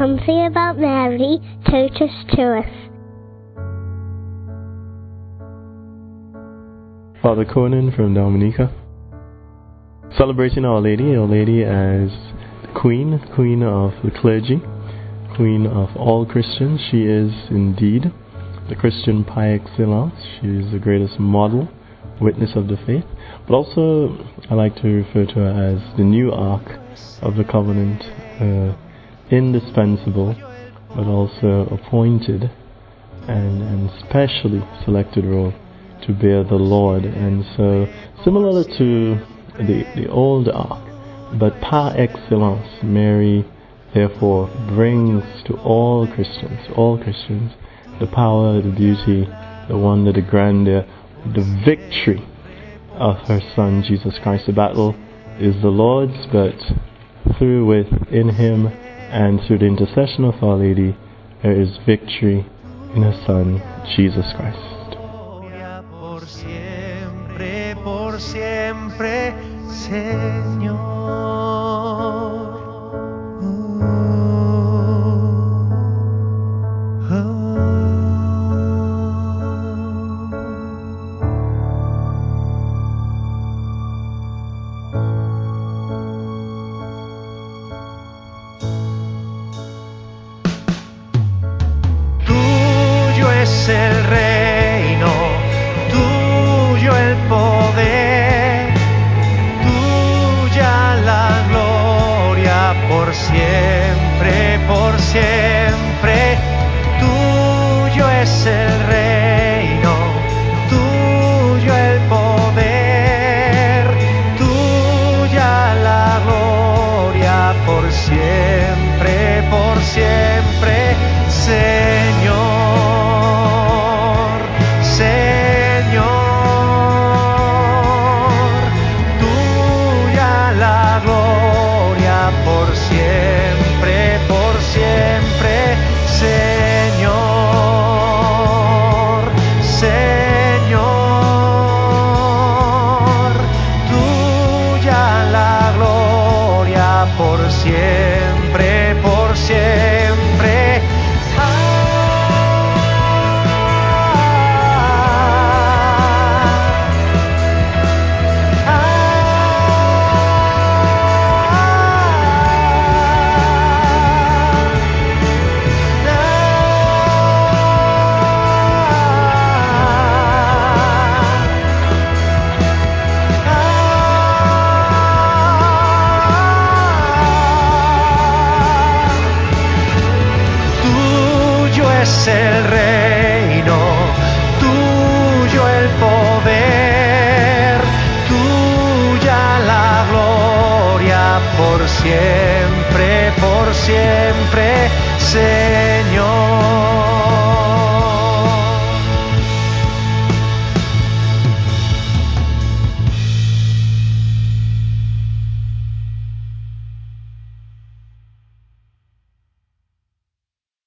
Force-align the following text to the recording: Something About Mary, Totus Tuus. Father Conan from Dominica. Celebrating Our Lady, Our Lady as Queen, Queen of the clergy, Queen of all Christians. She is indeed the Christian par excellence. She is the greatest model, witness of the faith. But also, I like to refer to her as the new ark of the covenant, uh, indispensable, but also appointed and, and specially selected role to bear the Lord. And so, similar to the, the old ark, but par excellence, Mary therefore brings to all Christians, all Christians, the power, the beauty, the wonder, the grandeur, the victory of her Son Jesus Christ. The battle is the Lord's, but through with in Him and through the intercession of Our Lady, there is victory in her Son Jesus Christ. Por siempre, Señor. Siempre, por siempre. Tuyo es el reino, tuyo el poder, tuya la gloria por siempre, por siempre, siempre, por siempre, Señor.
Something 0.00 0.46
About 0.46 0.78
Mary, 0.78 1.38
Totus 1.66 2.24
Tuus. 2.32 2.64
Father 7.20 7.44
Conan 7.44 7.92
from 7.94 8.14
Dominica. 8.14 8.72
Celebrating 10.16 10.64
Our 10.64 10.80
Lady, 10.80 11.14
Our 11.14 11.26
Lady 11.26 11.64
as 11.64 12.08
Queen, 12.74 13.20
Queen 13.34 13.62
of 13.62 13.92
the 14.02 14.10
clergy, 14.10 14.62
Queen 15.36 15.66
of 15.66 15.94
all 15.98 16.24
Christians. 16.24 16.80
She 16.90 17.02
is 17.02 17.30
indeed 17.50 18.10
the 18.70 18.76
Christian 18.76 19.22
par 19.22 19.52
excellence. 19.52 20.14
She 20.40 20.46
is 20.46 20.72
the 20.72 20.78
greatest 20.78 21.20
model, 21.20 21.68
witness 22.22 22.52
of 22.56 22.68
the 22.68 22.78
faith. 22.86 23.04
But 23.46 23.52
also, 23.52 24.16
I 24.48 24.54
like 24.54 24.76
to 24.76 24.88
refer 24.88 25.26
to 25.26 25.34
her 25.34 25.74
as 25.76 25.98
the 25.98 26.04
new 26.04 26.32
ark 26.32 26.80
of 27.20 27.36
the 27.36 27.44
covenant, 27.44 28.00
uh, 28.40 28.74
indispensable, 29.30 30.34
but 30.94 31.06
also 31.06 31.66
appointed 31.72 32.50
and, 33.28 33.62
and 33.62 33.90
specially 34.00 34.62
selected 34.84 35.24
role 35.24 35.52
to 36.02 36.12
bear 36.12 36.42
the 36.44 36.56
Lord. 36.56 37.04
And 37.04 37.44
so, 37.56 37.86
similar 38.24 38.64
to 38.64 39.14
the, 39.58 39.84
the 39.94 40.08
old 40.08 40.48
ark, 40.48 40.86
but 41.38 41.60
par 41.60 41.94
excellence, 41.96 42.66
Mary 42.82 43.44
therefore 43.94 44.48
brings 44.68 45.22
to 45.44 45.54
all 45.58 46.06
Christians, 46.06 46.60
all 46.76 46.98
Christians, 46.98 47.52
the 48.00 48.06
power, 48.06 48.60
the 48.60 48.70
beauty, 48.70 49.26
the 49.68 49.76
wonder, 49.76 50.12
the 50.12 50.22
grandeur, 50.22 50.86
the 51.34 51.62
victory 51.64 52.26
of 52.92 53.16
her 53.28 53.40
Son 53.54 53.84
Jesus 53.86 54.18
Christ. 54.22 54.46
The 54.46 54.52
battle 54.52 54.94
is 55.38 55.60
the 55.62 55.68
Lord's, 55.68 56.26
but 56.32 56.56
through 57.38 57.66
with 57.66 57.86
in 58.10 58.30
Him 58.30 58.68
and 59.10 59.40
through 59.46 59.58
the 59.58 59.66
intercession 59.66 60.24
of 60.24 60.42
Our 60.42 60.56
Lady, 60.56 60.96
there 61.42 61.60
is 61.60 61.78
victory 61.84 62.46
in 62.94 63.02
her 63.02 63.22
Son 63.26 63.60
Jesus 63.96 64.32
Christ. 64.36 64.80
Por 67.82 68.20
siempre, 68.20 69.32
Señor. 69.68 71.29
Siempre, 103.28 104.58
por 104.66 104.98
siempre. 105.00 106.38
Tuyo 107.00 108.10
es 108.22 108.46
el 108.46 108.86
reino, 108.86 109.94
tuyo 110.68 111.72
el 111.76 111.98
poder, 112.08 113.84
tuya 114.38 115.74
la 115.74 116.20
gloria 116.24 117.54
por 117.66 117.90
siempre, 117.92 119.42
por 119.50 119.82
siempre, 119.82 120.96
siempre, 193.72 193.72
por 193.72 193.74
siempre, 193.74 194.90
Señor. 195.18 195.79